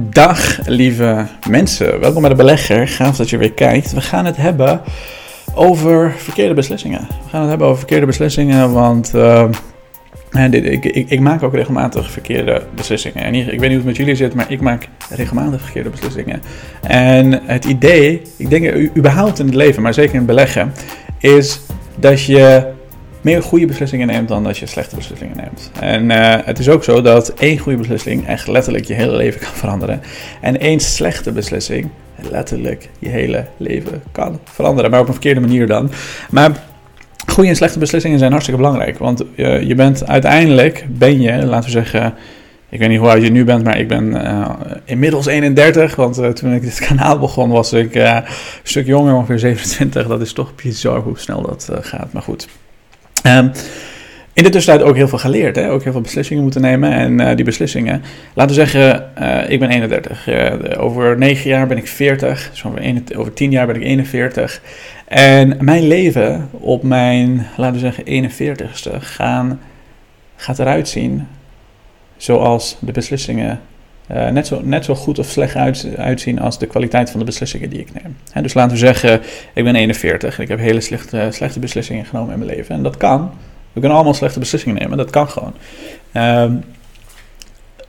[0.00, 2.88] Dag lieve mensen, welkom bij de belegger.
[2.88, 3.92] Gaaf dat je weer kijkt.
[3.92, 4.80] We gaan het hebben
[5.54, 7.00] over verkeerde beslissingen.
[7.00, 9.12] We gaan het hebben over verkeerde beslissingen, want
[10.50, 13.24] dit, ik, ik, ik, maak ook regelmatig verkeerde beslissingen.
[13.24, 16.42] En ik weet niet hoe het met jullie zit, maar ik maak regelmatig verkeerde beslissingen.
[16.82, 20.72] En het idee, ik denk überhaupt in het leven, maar zeker in het beleggen,
[21.18, 21.60] is
[21.96, 22.76] dat je
[23.20, 25.70] meer goede beslissingen neemt dan dat je slechte beslissingen neemt.
[25.80, 29.40] En uh, het is ook zo dat één goede beslissing echt letterlijk je hele leven
[29.40, 30.02] kan veranderen.
[30.40, 31.88] En één slechte beslissing
[32.30, 34.90] letterlijk je hele leven kan veranderen.
[34.90, 35.90] Maar op een verkeerde manier dan.
[36.30, 36.50] Maar
[37.26, 38.98] goede en slechte beslissingen zijn hartstikke belangrijk.
[38.98, 42.14] Want uh, je bent uiteindelijk, ben je, laten we zeggen...
[42.70, 44.50] Ik weet niet hoe oud je nu bent, maar ik ben uh,
[44.84, 45.94] inmiddels 31.
[45.94, 48.22] Want toen ik dit kanaal begon, was ik een
[48.62, 50.06] stuk jonger, ongeveer 27.
[50.06, 52.12] Dat is toch bizar hoe snel dat gaat.
[52.12, 52.48] Maar goed.
[53.26, 53.52] Um,
[54.38, 55.56] in de tussentijd ook heel veel geleerd.
[55.56, 55.70] Hè?
[55.70, 56.92] Ook heel veel beslissingen moeten nemen.
[56.92, 58.02] En uh, die beslissingen,
[58.34, 60.28] laten we zeggen, uh, ik ben 31.
[60.28, 62.48] Uh, over 9 jaar ben ik 40.
[62.50, 64.60] Dus over, 1, over 10 jaar ben ik 41.
[65.04, 69.60] En mijn leven op mijn, laten we zeggen, 41ste gaan,
[70.36, 71.26] gaat eruit zien
[72.16, 73.60] zoals de beslissingen
[74.12, 77.26] uh, net, zo, net zo goed of slecht uit, uitzien als de kwaliteit van de
[77.26, 78.42] beslissingen die ik neem.
[78.42, 79.20] Dus laten we zeggen,
[79.54, 82.74] ik ben 41 en ik heb hele slechte, slechte beslissingen genomen in mijn leven.
[82.74, 83.30] En dat kan.
[83.72, 85.54] We kunnen allemaal slechte beslissingen nemen, dat kan gewoon.
[86.12, 86.44] Uh,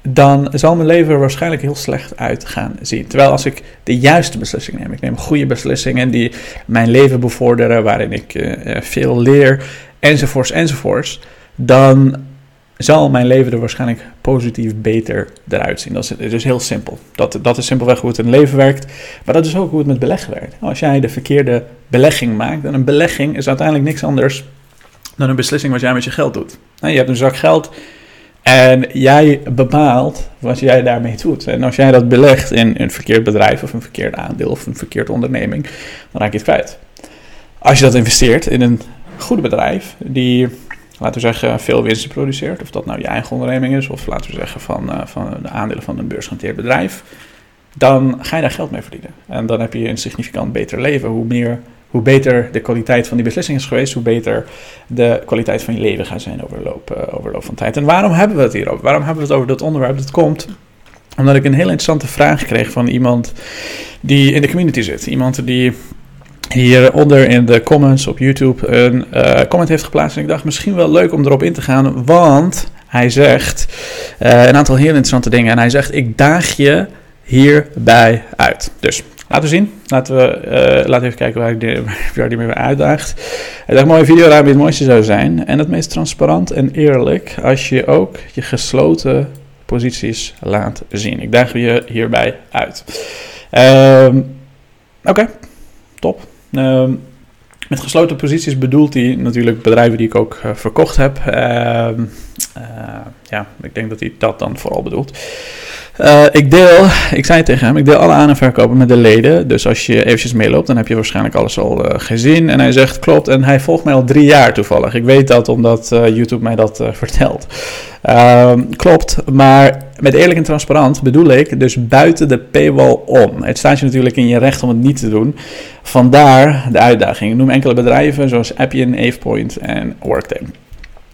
[0.02, 3.08] dan zal mijn leven er waarschijnlijk heel slecht uit gaan zien.
[3.08, 6.32] Terwijl als ik de juiste beslissingen neem, ik neem goede beslissingen die
[6.66, 9.64] mijn leven bevorderen, waarin ik uh, veel leer,
[10.00, 11.20] enzovoorts, enzovoorts,
[11.56, 12.16] dan
[12.84, 15.94] zal mijn leven er waarschijnlijk positief beter eruit zien.
[15.94, 17.00] Dat is heel simpel.
[17.16, 18.86] Dat, dat is simpelweg hoe het in het leven werkt.
[19.26, 20.56] Maar dat is ook hoe het met beleggen werkt.
[20.60, 24.44] Als jij de verkeerde belegging maakt, dan een belegging is uiteindelijk niks anders
[25.16, 26.58] dan een beslissing wat jij met je geld doet.
[26.80, 27.72] Nou, je hebt een zak geld
[28.42, 31.48] en jij bepaalt wat jij daarmee doet.
[31.48, 34.76] En als jij dat belegt in een verkeerd bedrijf of een verkeerd aandeel of een
[34.76, 35.64] verkeerd onderneming,
[36.12, 36.80] dan raak je het kwijt.
[37.58, 38.82] Als je dat investeert in een
[39.18, 40.48] goed bedrijf die
[41.00, 42.62] laten we zeggen, veel winst produceert.
[42.62, 45.50] Of dat nou je eigen onderneming is, of laten we zeggen van, uh, van de
[45.50, 47.04] aandelen van een beursgenoteerd bedrijf.
[47.76, 49.10] Dan ga je daar geld mee verdienen.
[49.28, 51.10] En dan heb je een significant beter leven.
[51.10, 54.46] Hoe, meer, hoe beter de kwaliteit van die beslissing is geweest, hoe beter
[54.88, 56.58] de kwaliteit van je leven gaat zijn over
[57.18, 57.78] over loop van tijd.
[57.78, 58.84] En waarom hebben we het hierover?
[58.84, 59.98] Waarom hebben we het over dat onderwerp?
[59.98, 60.48] Dat komt
[61.18, 63.34] omdat ik een heel interessante vraag kreeg van iemand
[64.00, 65.06] die in de community zit.
[65.06, 65.74] Iemand die
[66.54, 70.18] hieronder in de comments op YouTube een uh, comment heeft geplaatst.
[70.18, 73.68] En ik dacht misschien wel leuk om erop in te gaan, want hij zegt
[74.22, 75.52] uh, een aantal heel interessante dingen.
[75.52, 76.86] En hij zegt: Ik daag je
[77.24, 78.72] hierbij uit.
[78.80, 79.74] Dus laten we zien.
[79.88, 81.82] Laten we uh, laten even kijken waar ik
[82.16, 83.14] waar die mee uitdaagt.
[83.66, 85.46] Hij zegt: Mooie video, het mooiste zou zijn.
[85.46, 89.32] En het meest transparant en eerlijk als je ook je gesloten
[89.66, 91.20] posities laat zien.
[91.20, 92.84] Ik daag je hierbij uit.
[93.52, 94.38] Um,
[95.04, 95.30] Oké,
[96.00, 96.29] top.
[96.52, 96.90] Uh,
[97.70, 101.18] met gesloten posities bedoelt hij natuurlijk bedrijven die ik ook uh, verkocht heb.
[101.28, 101.90] Uh,
[103.24, 105.18] ja, ik denk dat hij dat dan vooral bedoelt.
[106.02, 108.96] Uh, ik deel, ik zei tegen hem, ik deel alle aan- en verkopen met de
[108.98, 109.48] leden.
[109.48, 112.50] Dus als je eventjes meeloopt, dan heb je waarschijnlijk alles al uh, gezien.
[112.50, 114.94] En hij zegt, klopt, en hij volgt mij al drie jaar toevallig.
[114.94, 117.48] Ik weet dat omdat uh, YouTube mij dat vertelt.
[118.02, 123.44] Ehm, klopt, maar met eerlijk en transparant bedoel ik dus buiten de paywall om.
[123.44, 125.36] Het staat je natuurlijk in je recht om het niet te doen.
[125.82, 127.36] Vandaar de uitdaging.
[127.36, 130.42] Noem enkele bedrijven zoals Appian, AvePoint en Workday.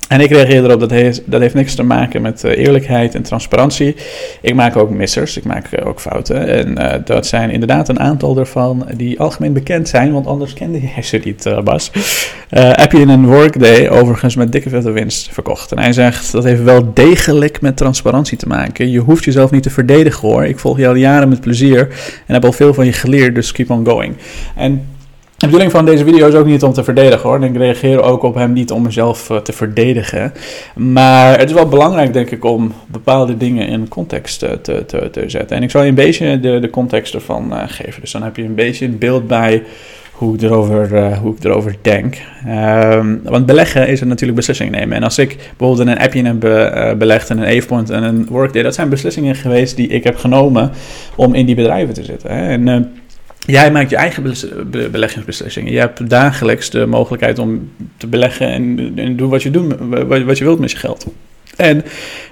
[0.08, 3.22] En ik reageer erop, dat heeft, dat heeft niks te maken met uh, eerlijkheid en
[3.22, 3.96] transparantie.
[4.42, 6.48] Ik maak ook missers, ik maak uh, ook fouten.
[6.48, 10.80] En uh, dat zijn inderdaad een aantal ervan die algemeen bekend zijn, want anders kende
[10.82, 11.92] jij ze niet, Bas.
[12.50, 15.72] heb je in een workday overigens met dikke vette winst verkocht.
[15.72, 18.92] En hij zegt, dat heeft wel degelijk met transparantie te maken.
[18.92, 20.46] Je hoeft jezelf niet te verdedigen hoor.
[20.46, 21.88] Ik volg je al jaren met plezier
[22.26, 24.16] en heb al veel van je geleerd, dus keep on going.
[24.56, 24.95] En
[25.38, 27.44] de bedoeling van deze video is ook niet om te verdedigen hoor.
[27.44, 30.34] Ik reageer ook op hem niet om mezelf uh, te verdedigen.
[30.76, 35.10] Maar het is wel belangrijk, denk ik, om bepaalde dingen in context uh, te, te,
[35.12, 35.58] te, zetten.
[35.58, 38.02] En ik zal je een beetje de, de context ervan uh, geven.
[38.02, 39.64] Dus dan heb je een beetje een beeld bij
[40.12, 42.18] hoe ik erover, hoe ik erover denk.
[42.48, 44.98] Um, want beleggen is er natuurlijk beslissingen nemen.
[44.98, 48.64] En als ik bijvoorbeeld een appje heb be, belegd en een AvePoint en een Workday,
[48.64, 50.72] dat zijn beslissingen geweest die ik heb genomen
[51.16, 52.32] om in die bedrijven te zitten.
[52.32, 52.48] Hè.
[52.48, 52.64] En
[53.46, 54.34] Jij maakt je eigen
[54.92, 55.72] beleggingsbeslissingen.
[55.72, 59.76] Je hebt dagelijks de mogelijkheid om te beleggen en, en doen wat je, doet,
[60.26, 61.06] wat je wilt met je geld.
[61.56, 61.84] En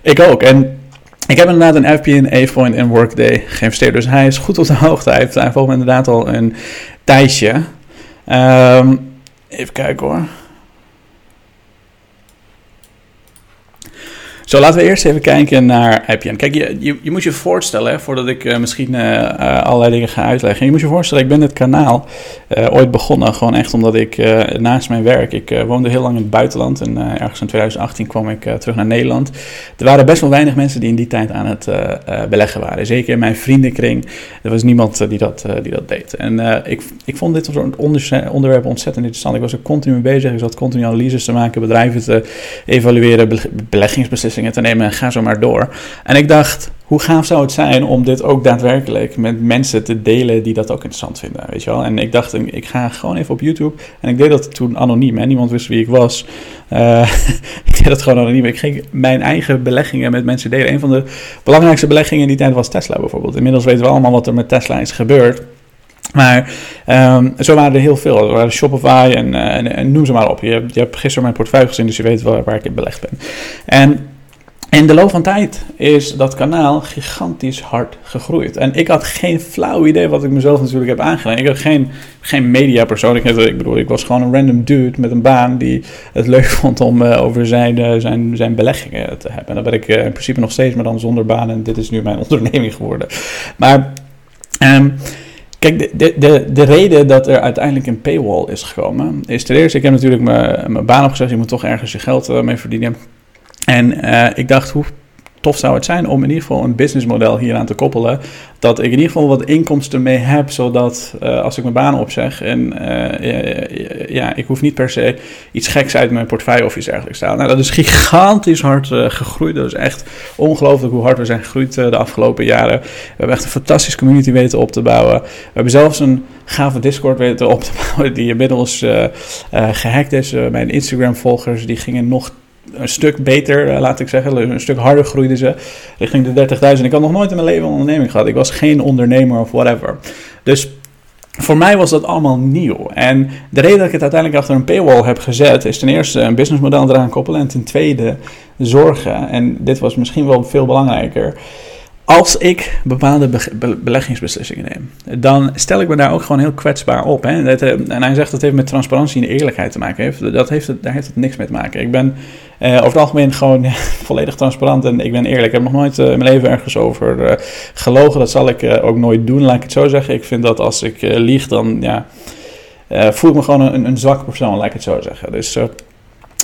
[0.01, 0.43] ik ook.
[0.43, 0.79] En
[1.27, 3.93] ik heb inderdaad een FP AvePoint en Workday geïnvesteerd.
[3.93, 5.09] Dus hij is goed op de hoogte.
[5.09, 6.53] Hij, heeft, volgt me inderdaad al een
[7.03, 7.53] tijdje.
[8.31, 9.11] Um,
[9.47, 10.21] even kijken hoor.
[14.45, 16.35] Zo, laten we eerst even kijken naar Appian.
[16.35, 20.23] Kijk, je, je, je moet je voorstellen, voordat ik uh, misschien uh, allerlei dingen ga
[20.23, 20.65] uitleggen.
[20.65, 22.07] Je moet je voorstellen, ik ben dit kanaal
[22.69, 23.33] ooit begonnen.
[23.33, 24.17] Gewoon echt omdat ik
[24.57, 26.81] naast mijn werk, ik woonde heel lang in het buitenland.
[26.81, 29.31] En ergens in 2018 kwam ik terug naar Nederland.
[29.77, 31.69] Er waren best wel weinig mensen die in die tijd aan het
[32.29, 32.85] beleggen waren.
[32.85, 34.05] Zeker in mijn vriendenkring.
[34.41, 36.13] Er was niemand die, dat, die dat deed.
[36.13, 37.75] En ik, ik vond dit soort
[38.27, 39.35] onderwerp ontzettend interessant.
[39.35, 40.31] Ik was er continu mee bezig.
[40.31, 42.23] Ik zat continu analyses te maken, bedrijven te
[42.65, 45.69] evalueren, beleggingsbeslissingen te nemen en ga zo maar door.
[46.03, 50.01] En ik dacht, hoe gaaf zou het zijn om dit ook daadwerkelijk met mensen te
[50.01, 51.83] delen die dat ook interessant vinden, weet je wel?
[51.83, 53.73] En ik dacht, ik ga gewoon even op YouTube.
[53.99, 55.25] En ik deed dat toen anoniem, hè?
[55.25, 56.25] niemand wist wie ik was.
[56.73, 57.01] Uh,
[57.65, 58.45] ik deed dat gewoon anoniem.
[58.45, 60.73] Ik ging mijn eigen beleggingen met mensen delen.
[60.73, 61.03] Een van de
[61.43, 63.35] belangrijkste beleggingen in die tijd was Tesla bijvoorbeeld.
[63.35, 65.41] Inmiddels weten we allemaal wat er met Tesla is gebeurd.
[66.13, 66.53] Maar
[66.87, 68.27] um, zo waren er heel veel.
[68.27, 69.33] Er waren Shopify en,
[69.75, 70.41] en, noem ze maar op.
[70.41, 73.01] Je, je hebt gisteren mijn portefeuille gezien, dus je weet waar, waar ik in belegd
[73.01, 73.19] ben.
[73.65, 74.07] En
[74.73, 78.57] in de loop van tijd is dat kanaal gigantisch hard gegroeid.
[78.57, 81.37] En ik had geen flauw idee wat ik mezelf natuurlijk heb aangedaan.
[81.37, 81.87] Ik had geen,
[82.19, 83.15] geen mediapersoon.
[83.15, 85.83] Ik, ik bedoel, ik was gewoon een random dude met een baan die
[86.13, 89.47] het leuk vond om uh, over zijn, uh, zijn, zijn beleggingen te hebben.
[89.47, 91.49] En dat ben ik uh, in principe nog steeds, maar dan zonder baan.
[91.49, 93.07] En dit is nu mijn onderneming geworden.
[93.55, 93.93] Maar...
[94.63, 94.93] Um,
[95.59, 99.77] Kijk, de, de, de reden dat er uiteindelijk een paywall is gekomen, is ten eerste,
[99.77, 102.95] ik heb natuurlijk mijn baan opgezegd, je moet toch ergens je geld mee verdienen.
[103.65, 104.85] En uh, ik dacht, hoe
[105.43, 108.19] tof zou het zijn om in ieder geval een businessmodel hieraan te koppelen.
[108.59, 111.99] Dat ik in ieder geval wat inkomsten mee heb, zodat uh, als ik mijn baan
[111.99, 115.15] opzeg en uh, ja, ik hoef niet per se
[115.51, 117.39] iets geks uit mijn portefeuille of iets dergelijks te halen.
[117.39, 119.55] Nou, dat is gigantisch hard gegroeid.
[119.55, 120.03] Dat is echt
[120.35, 122.79] ongelooflijk hoe hard we zijn gegroeid de afgelopen jaren.
[122.79, 122.87] We
[123.17, 125.21] hebben echt een fantastische community weten op te bouwen.
[125.21, 128.85] We hebben zelfs een gave Discord weten op te bouwen die inmiddels
[129.51, 130.31] gehackt is.
[130.31, 132.31] mijn Instagram-volgers die gingen nog
[132.71, 134.51] een stuk beter, eh, laat ik zeggen.
[134.51, 135.55] Een stuk harder groeiden ze
[135.97, 136.85] richting de 30.000.
[136.85, 138.27] Ik had nog nooit in mijn leven een onderneming gehad.
[138.27, 139.97] Ik was geen ondernemer of whatever.
[140.43, 140.69] Dus
[141.37, 142.87] voor mij was dat allemaal nieuw.
[142.93, 146.21] En de reden dat ik het uiteindelijk achter een paywall heb gezet, is ten eerste
[146.21, 147.39] een businessmodel eraan koppelen.
[147.39, 148.15] En ten tweede
[148.57, 149.29] zorgen.
[149.29, 151.33] En dit was misschien wel veel belangrijker
[152.05, 153.29] als ik bepaalde
[153.83, 157.23] beleggingsbeslissingen neem, dan stel ik me daar ook gewoon heel kwetsbaar op.
[157.23, 157.55] Hè?
[157.55, 160.03] Eh, en hij zegt dat heeft met transparantie en eerlijkheid te maken.
[160.03, 160.33] Heeft.
[160.33, 161.81] Dat heeft het, daar heeft het niks mee te maken.
[161.81, 162.15] Ik ben
[162.61, 163.65] uh, over het algemeen gewoon
[164.09, 165.45] volledig transparant en ik ben eerlijk.
[165.45, 167.39] Ik heb nog nooit in mijn leven ergens over
[167.73, 168.19] gelogen.
[168.19, 170.13] Dat zal ik ook nooit doen, laat ik het zo zeggen.
[170.13, 172.05] Ik vind dat als ik lieg, dan ja,
[173.11, 175.31] voel ik me gewoon een, een zwak persoon, laat ik het zo zeggen.
[175.31, 175.57] Dus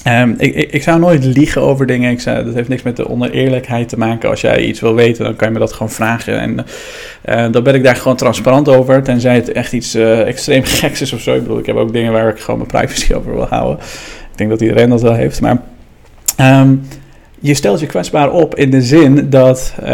[0.08, 2.12] Um, ik, ik, zou nooit liegen over dingen.
[2.12, 4.30] Ik zou, dat heeft niks met de oneerlijkheid te maken.
[4.30, 6.40] Als jij iets wil weten, dan kan je me dat gewoon vragen.
[6.40, 6.66] En
[7.26, 9.04] uh, dan ben ik daar gewoon transparant over.
[9.04, 11.36] Tenzij het echt iets uh, extreem geks is of zo.
[11.36, 13.78] Ik bedoel, ik heb ook dingen waar ik gewoon mijn privacy over wil houden.
[14.32, 15.42] Ik denk dat iedereen dat wel heeft.
[15.42, 15.62] Maar
[16.40, 16.88] um,
[17.40, 19.74] je stelt je kwetsbaar op in de zin dat.
[19.82, 19.88] Uh,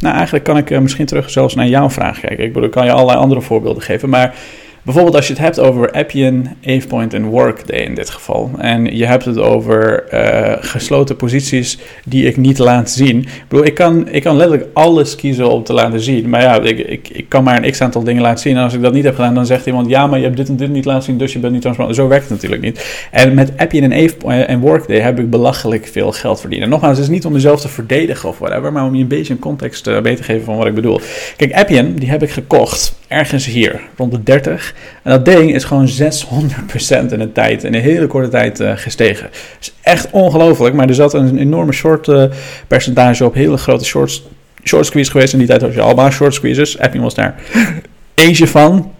[0.00, 2.44] nou, eigenlijk kan ik misschien terug zelfs naar jouw vraag kijken.
[2.44, 4.08] Ik bedoel, ik kan je allerlei andere voorbeelden geven.
[4.08, 4.34] Maar
[4.82, 8.50] Bijvoorbeeld als je het hebt over Appian, AvePoint en Workday in dit geval.
[8.58, 13.18] En je hebt het over uh, gesloten posities die ik niet laat zien.
[13.18, 16.28] Ik bedoel, ik kan, ik kan letterlijk alles kiezen om te laten zien.
[16.28, 18.56] Maar ja, ik, ik, kan maar een x-aantal dingen laten zien.
[18.56, 19.88] En als ik dat niet heb gedaan, dan zegt iemand...
[19.88, 21.96] Ja, maar je hebt dit en dit niet laten zien, dus je bent niet transparant.
[21.96, 23.08] Zo werkt het natuurlijk niet.
[23.10, 26.62] En met Appian en, AvePoint en Workday heb ik belachelijk veel geld verdiend.
[26.62, 28.72] En nogmaals, het is niet om mezelf te verdedigen of whatever...
[28.72, 31.00] maar om je een beetje een context uh, mee te geven van wat ik bedoel.
[31.36, 34.74] Kijk, Appian, die heb ik gekocht ergens hier, rond de 30.
[35.02, 38.72] En dat ding is gewoon 600% in een tijd, in een hele korte tijd uh,
[38.74, 39.22] gestegen.
[39.30, 42.24] Dat is echt ongelooflijk, maar er zat een enorme short uh,
[42.66, 44.22] percentage op, hele grote short,
[44.62, 45.32] squeeze geweest.
[45.32, 46.78] In die tijd had je allemaal short squeezes.
[46.78, 47.34] Appian was daar
[48.14, 48.92] eentje van.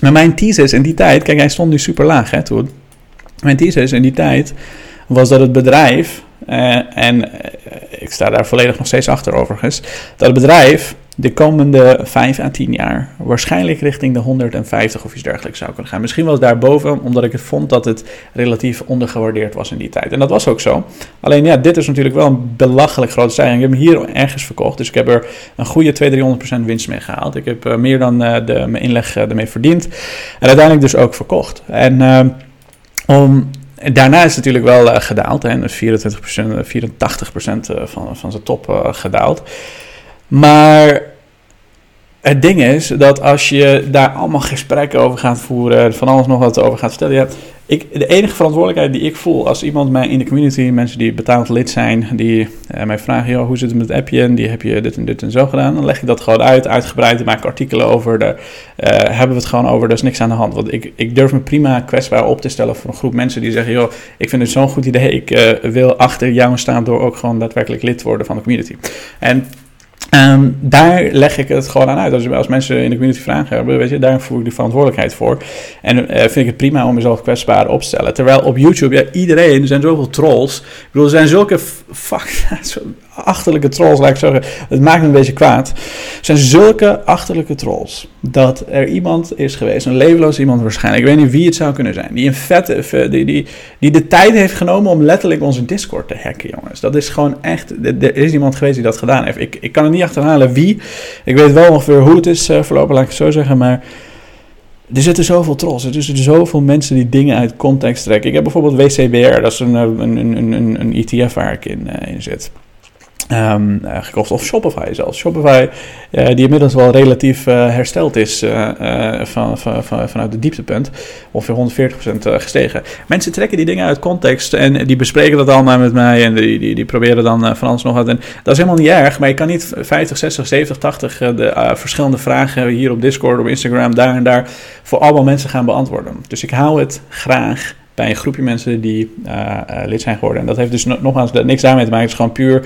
[0.00, 2.70] Maar mijn thesis in die tijd, kijk, hij stond nu super laag hè, toen.
[3.42, 4.54] Mijn thesis in die tijd
[5.06, 7.30] was dat het bedrijf, uh, en
[7.90, 9.80] ik sta daar volledig nog steeds achter overigens,
[10.16, 15.22] dat het bedrijf de komende 5 à 10 jaar waarschijnlijk richting de 150 of iets
[15.22, 16.00] dergelijks zou kunnen gaan.
[16.00, 20.12] Misschien wel daarboven, omdat ik het vond dat het relatief ondergewaardeerd was in die tijd.
[20.12, 20.84] En dat was ook zo.
[21.20, 23.62] Alleen ja, dit is natuurlijk wel een belachelijk grote stijging.
[23.62, 27.00] Ik heb hem hier ergens verkocht, dus ik heb er een goede 200-300% winst mee
[27.00, 27.36] gehaald.
[27.36, 29.84] Ik heb uh, meer dan uh, de, mijn inleg uh, ermee verdiend.
[30.40, 31.62] En uiteindelijk dus ook verkocht.
[31.66, 32.02] En
[33.06, 33.50] om
[33.92, 35.42] daarna is het natuurlijk wel gedaald.
[35.42, 39.42] Hè, dus 24%, 84% van, van zijn top gedaald.
[40.28, 41.02] Maar
[42.20, 46.38] het ding is dat als je daar allemaal gesprekken over gaat voeren, van alles nog
[46.38, 47.26] wat over gaat vertellen, ja,
[47.66, 51.12] ik, de enige verantwoordelijkheid die ik voel als iemand mij in de community, mensen die
[51.12, 54.22] betaald lid zijn, die uh, mij vragen, joh, hoe zit het met het appje?
[54.22, 55.74] En die heb je dit en dit en zo gedaan.
[55.74, 57.20] Dan leg ik dat gewoon uit, uitgebreid.
[57.20, 58.18] Ik maak artikelen over.
[58.18, 58.38] Daar uh,
[58.88, 59.88] hebben we het gewoon over.
[59.88, 60.54] Er is niks aan de hand.
[60.54, 63.52] Want ik, ik durf me prima kwetsbaar op te stellen voor een groep mensen die
[63.52, 65.10] zeggen, joh, ik vind het zo'n goed idee.
[65.10, 68.42] Ik uh, wil achter jou staan door ook gewoon daadwerkelijk lid te worden van de
[68.42, 68.76] community.
[69.18, 69.46] En
[70.14, 72.12] Um, daar leg ik het gewoon aan uit.
[72.12, 75.14] Als, als mensen in de community vragen hebben, weet je, daar voel ik de verantwoordelijkheid
[75.14, 75.38] voor.
[75.82, 78.14] En uh, vind ik het prima om mezelf kwetsbaar op te stellen.
[78.14, 80.58] Terwijl op YouTube, ja, iedereen, er zijn zoveel trolls.
[80.58, 81.58] Ik bedoel, er zijn zulke
[81.92, 82.46] fuck,
[83.14, 84.42] achterlijke trolls, laat ik zeggen.
[84.68, 85.72] Het maakt me een beetje kwaad.
[86.20, 88.08] Zijn zulke achterlijke trolls.
[88.20, 91.04] Dat er iemand is geweest, een levenloos iemand waarschijnlijk.
[91.04, 92.10] Ik weet niet wie het zou kunnen zijn.
[92.14, 93.46] Die een vette, die, die,
[93.78, 96.80] die de tijd heeft genomen om letterlijk onze Discord te hacken, jongens.
[96.80, 97.72] Dat is gewoon echt.
[98.00, 99.40] Er is iemand geweest die dat gedaan heeft.
[99.40, 100.78] Ik, ik kan het niet achterhalen wie.
[101.24, 103.58] Ik weet wel ongeveer hoe het is uh, verlopen, laat ik het zo zeggen.
[103.58, 103.84] Maar
[104.94, 105.84] er zitten zoveel trolls.
[105.84, 108.28] Er zitten zoveel mensen die dingen uit context trekken.
[108.28, 111.88] Ik heb bijvoorbeeld WCBR, dat is een, een, een, een, een ETF waar ik in,
[112.06, 112.50] in zit.
[113.32, 114.30] Um, uh, gekocht.
[114.30, 115.18] Of Shopify zelfs.
[115.18, 115.68] Shopify,
[116.10, 118.44] uh, die inmiddels wel relatief uh, hersteld is
[119.22, 120.90] van, van, van, vanuit de dieptepunt.
[121.30, 122.82] Ongeveer 140% gestegen.
[123.06, 126.24] Mensen trekken die dingen uit context en die bespreken dat allemaal met mij.
[126.24, 128.08] En die, die, die proberen dan van alles nog wat.
[128.08, 131.72] En dat is helemaal niet erg, maar je kan niet 50, 60, 70, 80 de
[131.74, 134.48] verschillende vragen hier op Discord, op Instagram, daar en daar
[134.82, 136.16] voor allemaal mensen gaan beantwoorden.
[136.28, 139.14] Dus ik hou het graag bij een groepje mensen die
[139.84, 140.40] lid zijn geworden.
[140.40, 142.08] En dat heeft dus nogmaals niks daarmee te maken.
[142.08, 142.64] Het is gewoon puur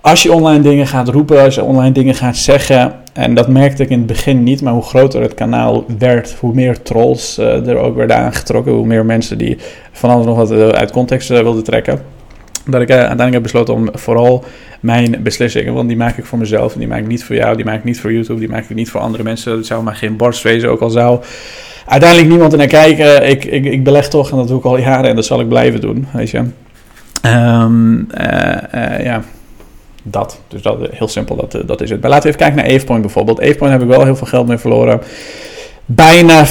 [0.00, 3.82] als je online dingen gaat roepen, als je online dingen gaat zeggen, en dat merkte
[3.82, 7.68] ik in het begin niet, maar hoe groter het kanaal werd, hoe meer trolls uh,
[7.68, 9.58] er ook werden aangetrokken, hoe meer mensen die
[9.92, 12.00] van alles nog wat uh, uit context uh, wilden trekken.
[12.66, 14.44] Dat ik uiteindelijk heb besloten om vooral
[14.80, 17.56] mijn beslissingen, want die maak ik voor mezelf en die maak ik niet voor jou,
[17.56, 19.56] die maak ik niet voor YouTube, die maak ik niet voor andere mensen.
[19.56, 21.20] Het zou maar geen borst wezen, ook al zou
[21.86, 23.28] uiteindelijk niemand er naar kijken.
[23.28, 25.48] Ik, ik, ik beleg toch en dat doe ik al jaren en dat zal ik
[25.48, 26.38] blijven doen, weet je.
[27.26, 28.06] Um,
[29.02, 29.22] ja
[30.02, 30.40] dat.
[30.48, 32.00] Dus dat, heel simpel, dat, eh, dat is het.
[32.00, 33.40] Maar laten we even kijken naar Avepoint bijvoorbeeld.
[33.40, 35.00] Avepoint heb ik wel heel veel geld mee verloren.
[35.84, 36.50] Bijna 40%.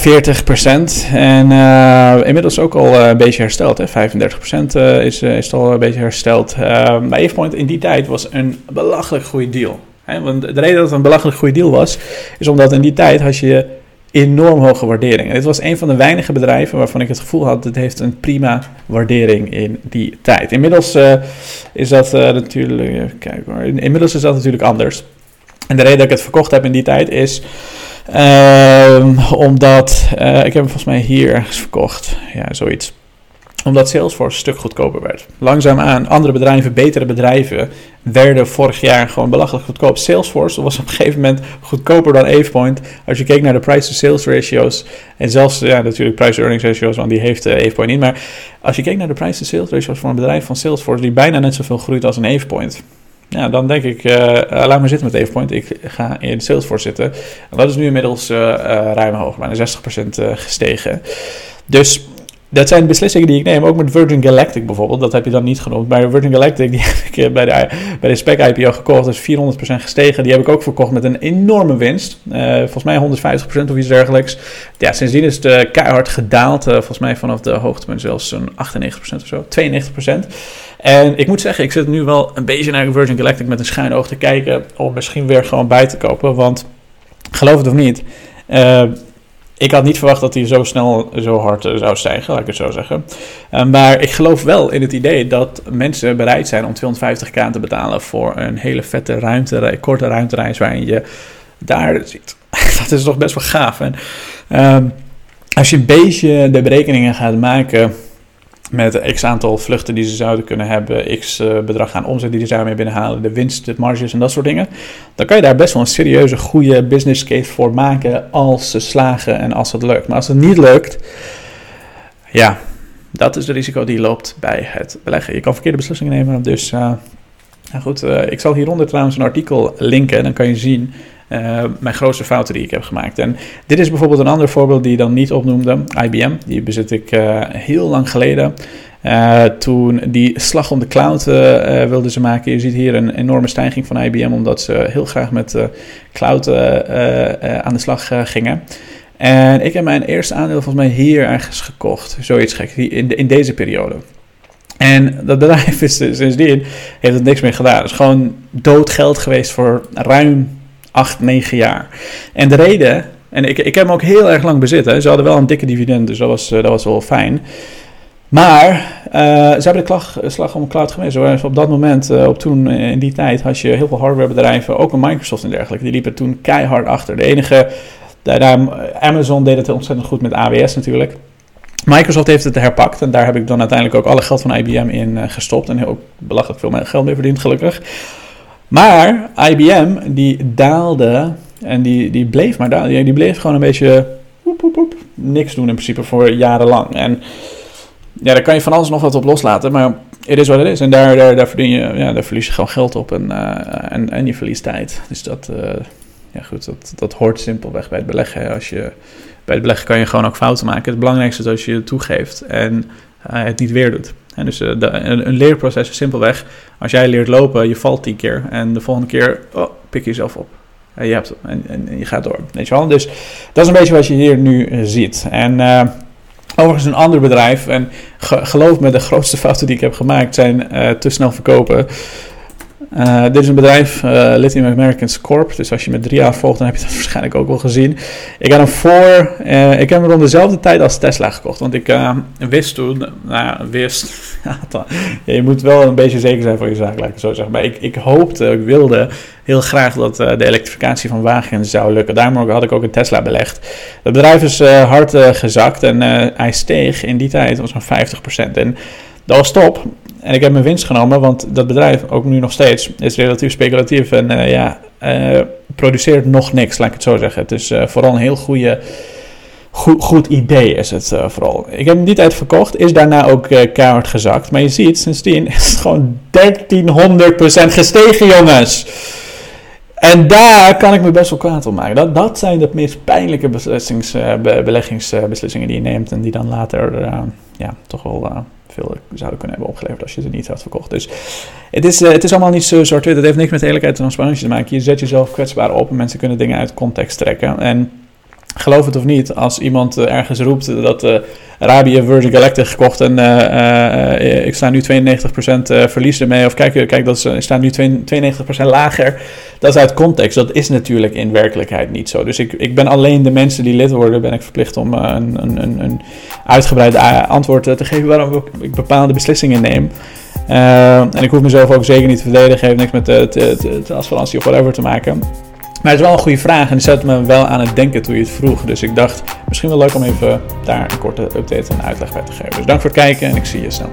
[1.14, 3.78] En uh, inmiddels ook al uh, een beetje hersteld.
[3.78, 4.10] Hè?
[4.10, 6.58] 35% uh, is, is al een beetje hersteld.
[6.58, 9.80] maar Avepoint in die tijd was een belachelijk goede deal.
[10.04, 10.22] Hè?
[10.22, 11.98] Want de reden dat het een belachelijk goede deal was,
[12.40, 13.66] is omdat in die tijd had je
[14.12, 15.28] enorm hoge waardering.
[15.28, 18.00] En dit was een van de weinige bedrijven waarvan ik het gevoel had, het heeft
[18.00, 20.52] een prima waardering in die tijd.
[20.52, 21.14] Inmiddels uh,
[21.74, 25.04] is dat uh, natuurlijk, kijk hoor, inmiddels is dat natuurlijk anders.
[25.68, 27.42] En de reden dat ik het verkocht heb in die tijd is
[28.16, 30.08] uh, omdat,
[30.44, 32.94] ik heb volgens mij hier ergens verkocht, ja zoiets
[33.64, 35.26] omdat Salesforce een stuk goedkoper werd.
[35.38, 37.70] Langzaamaan, andere bedrijven, betere bedrijven,
[38.02, 39.98] werden vorig jaar gewoon belachelijk goedkoop.
[39.98, 42.82] Salesforce was op een gegeven moment goedkoper dan AvePoint.
[43.06, 44.86] Als je keek naar de price-to-sales ratios,
[45.18, 48.00] en zelfs ja, natuurlijk price-to-earnings ratios, want die heeft uh, niet.
[48.00, 48.22] Maar
[48.62, 51.56] als je keek naar de price-to-sales ratios van een bedrijf van Salesforce, die bijna net
[51.56, 52.84] zoveel groeit als een AvePoint.
[53.30, 54.14] Ja, dan denk ik, uh,
[54.50, 55.52] laat maar zitten met AvePoint.
[55.52, 57.06] Ik ga in Salesforce zitten.
[57.50, 58.38] En dat is nu inmiddels uh,
[58.94, 61.02] ruim hoog, bijna 60% gestegen.
[61.66, 62.08] Dus
[62.50, 65.00] dat zijn beslissingen die ik neem, ook met Virgin Galactic bijvoorbeeld.
[65.00, 65.88] Dat heb je dan niet genoemd.
[65.88, 67.68] Maar Virgin Galactic, die heb ik eh, bij de,
[68.00, 69.06] bij de spec IPO gekocht.
[69.06, 70.24] Dat is 400% gestegen.
[70.24, 72.18] Die heb ik ook verkocht met een enorme winst.
[72.32, 72.98] Uh, volgens mij
[73.68, 74.38] 150% of iets dergelijks.
[74.78, 76.64] Ja, sindsdien is het uh, keihard gedaald.
[76.64, 78.56] Volgens mij vanaf de hoogtepunt zelfs een 98%
[79.16, 79.46] of zo.
[80.26, 80.28] 92%.
[80.78, 83.66] En ik moet zeggen, ik zit nu wel een beetje naar Virgin Galactic met een
[83.66, 84.64] schuin oog te kijken.
[84.78, 86.36] Om misschien weer gewoon bij te kopen.
[86.36, 86.66] Want
[87.32, 88.04] geloof het of niet
[89.60, 92.48] ik had niet verwacht dat hij zo snel zo hard eh, zou stijgen, laat ik
[92.48, 93.06] het zo zeggen.
[93.54, 97.60] Uh, maar ik geloof wel in het idee dat mensen bereid zijn om 250k te
[97.60, 101.04] betalen voor een hele vette ruimte, korte ruimtereis waarin je
[101.58, 102.36] daar ziet.
[102.80, 103.80] dat is toch best wel gaaf.
[103.80, 103.96] En,
[104.50, 104.78] uh,
[105.54, 107.94] als je een beetje de berekeningen gaat maken
[108.70, 112.46] met x aantal vluchten die ze zouden kunnen hebben, x uh, bedrag aan omzet die
[112.46, 114.68] ze daarmee binnenhalen, de winst, de marges en dat soort dingen,
[115.16, 118.80] dan kan je daar best wel een serieuze, goede business case voor maken als ze
[118.80, 120.08] slagen en als het lukt.
[120.08, 120.98] Maar als het niet lukt,
[122.32, 122.60] ja,
[123.12, 125.34] dat is de risico die loopt bij het beleggen.
[125.34, 126.80] Je kan verkeerde beslissingen nemen, dus uh,
[127.72, 130.94] nou goed, uh, ik zal hieronder trouwens een artikel linken, dan kan je zien
[131.30, 133.20] uh, mijn grootste fouten die ik heb gemaakt.
[133.20, 135.78] En dit is bijvoorbeeld een ander voorbeeld die je dan niet opnoemde.
[136.04, 138.54] IBM, die bezit ik uh, heel lang geleden.
[139.06, 141.24] Uh, toen die slag om de cloud
[141.90, 142.52] wilden ze maken.
[142.52, 145.56] Je ziet hier een enorme stijging van IBM, omdat ze heel graag met
[146.14, 148.64] cloud aan de slag gingen.
[149.18, 152.18] En ik heb mijn eerste aandeel volgens mij hier ergens gekocht.
[152.22, 153.96] Zoiets gek, in, in deze periode.
[154.78, 156.64] En dat bedrijf is sindsdien
[157.00, 157.76] heeft het niks meer gedaan.
[157.76, 160.59] Het is gewoon dood geld geweest voor ruim
[160.92, 161.88] 8, 9 jaar.
[162.34, 164.86] En de reden En ik, ik heb hem ook heel erg lang bezit.
[164.86, 165.02] Hè.
[165.02, 167.42] Ze hadden wel een dikke dividend, dus dat was, dat was wel fijn.
[168.30, 171.18] Maar uh, ze hebben de klag, slag om cloud gemist.
[171.18, 174.94] Dus op dat moment, op toen, in die tijd, had je heel veel hardwarebedrijven, ook
[174.94, 177.16] een Microsoft en dergelijke, die liepen toen keihard achter.
[177.16, 177.68] De enige,
[178.22, 178.42] daar,
[179.00, 181.16] Amazon deed het ontzettend goed met AWS natuurlijk.
[181.86, 184.90] Microsoft heeft het herpakt en daar heb ik dan uiteindelijk ook alle geld van IBM
[184.90, 185.70] in gestopt.
[185.70, 187.82] En ook belachelijk veel geld mee verdiend, gelukkig.
[188.70, 193.06] Maar IBM, die daalde en die, die bleef maar dalen.
[193.06, 194.18] Die bleef gewoon een beetje
[195.14, 196.96] niks doen in principe voor jarenlang.
[196.96, 197.22] En
[198.14, 200.68] ja, daar kan je van alles nog wat op loslaten, maar het is wat het
[200.68, 200.80] is.
[200.80, 203.92] En daar, daar, daar, verdien je, ja, daar verlies je gewoon geld op en, uh,
[203.92, 205.02] en, en je verliest tijd.
[205.08, 205.72] Dus dat, uh,
[206.32, 208.54] ja goed, dat, dat hoort simpelweg bij het beleggen.
[208.54, 208.92] Als je,
[209.46, 210.92] bij het beleggen kan je gewoon ook fouten maken.
[210.92, 212.74] Het belangrijkste is als je het toegeeft en
[213.32, 214.14] uh, het niet weer doet.
[214.36, 216.46] En dus de, een, leerproces is simpelweg,
[216.78, 220.10] als jij leert lopen, je valt tien keer en de volgende keer oh, pik je
[220.10, 220.48] jezelf op.
[220.94, 222.88] En je, hebt, en, en, je gaat door, weet je wel.
[222.88, 223.08] Dus
[223.54, 225.28] dat is een beetje wat je hier nu ziet.
[225.32, 225.60] En
[226.56, 227.68] Overigens een ander bedrijf.
[227.68, 230.68] En geloof me, de grootste fouten die ik heb gemaakt zijn
[231.00, 231.88] te snel verkopen.
[232.98, 235.56] Uh, dit is een bedrijf, uh, Lithium Americans Corp.
[235.56, 237.98] Dus als je met drie jaar volgt, dan heb je dat waarschijnlijk ook wel gezien.
[238.40, 241.60] Ik had hem voor, uh, ik heb hem rond dezelfde tijd als Tesla gekocht.
[241.60, 241.94] Want ik
[242.50, 244.14] wist toen, nou wist,
[244.72, 244.86] ja,
[245.24, 247.54] je moet wel een beetje zeker zijn van je zaak, ik zo zeggen.
[247.54, 249.10] Maar ik, ik hoopte, ik wilde
[249.44, 252.16] heel graag dat de elektrificatie van wagens zou lukken.
[252.16, 253.60] Daarom had ik ook een Tesla belegd.
[254.04, 256.02] Het bedrijf is hard gezakt en
[256.36, 258.52] hij steeg in die tijd, was zo'n 50%.
[258.54, 258.78] En
[259.26, 259.86] dat was top.
[260.22, 263.52] En ik heb mijn winst genomen, want dat bedrijf, ook nu nog steeds, is relatief
[263.52, 265.42] speculatief en uh, ja, uh,
[265.76, 267.42] produceert nog niks, laat ik het zo zeggen.
[267.42, 268.80] Het is uh, vooral een heel goede,
[269.72, 271.66] goed, goed idee is het vooral.
[271.70, 274.52] Ik heb hem die tijd verkocht, is daarna ook keihard gezakt.
[274.52, 276.30] Maar je ziet, sindsdien is het gewoon 1300%
[277.70, 278.86] gestegen, jongens.
[279.96, 281.96] En daar kan ik me best wel kwaad op maken.
[281.96, 283.50] Dat, dat zijn de meest pijnlijke
[284.64, 287.10] beleggingsbeslissingen die je neemt en die dan later
[287.58, 290.90] ja, toch wel veel zouden kunnen hebben opgeleverd als je ze niet had verkocht.
[290.90, 291.10] Dus
[291.72, 293.16] het is, uh, het is allemaal niet zo zwart-wit.
[293.16, 294.76] Het heeft niks met eerlijkheid en transparantie te maken.
[294.76, 297.60] Je zet jezelf kwetsbaar op en mensen kunnen dingen uit context trekken.
[297.60, 297.92] En
[298.56, 301.18] geloof het of niet, als iemand uh, ergens roept dat uh,
[302.06, 304.86] Virgin Galactic gekocht en uh, ik sta nu 92%
[305.90, 307.76] verlies ermee, of kijk, kijk dat ze staan nu 92%
[308.58, 309.22] lager,
[309.60, 310.36] dat is uit context.
[310.36, 312.24] Dat is natuurlijk in werkelijkheid niet zo.
[312.24, 315.42] Dus ik, ik ben alleen de mensen die lid worden, ben ik verplicht om een,
[315.42, 316.02] een, een,
[316.46, 316.96] uitgebreid
[317.28, 319.92] antwoord te geven waarom ik bepaalde beslissingen neem.
[320.48, 323.28] en ik hoef mezelf ook zeker niet te verdedigen, heeft niks met de,
[323.86, 325.22] de, assurantie of whatever te maken.
[325.82, 328.02] Maar het is wel een goede vraag en die zette me wel aan het denken
[328.02, 328.62] toen je het vroeg.
[328.62, 332.22] Dus ik dacht, misschien wel leuk om even daar een korte update en uitleg bij
[332.22, 332.56] te geven.
[332.56, 333.90] Dus dank voor het kijken en ik zie je snel.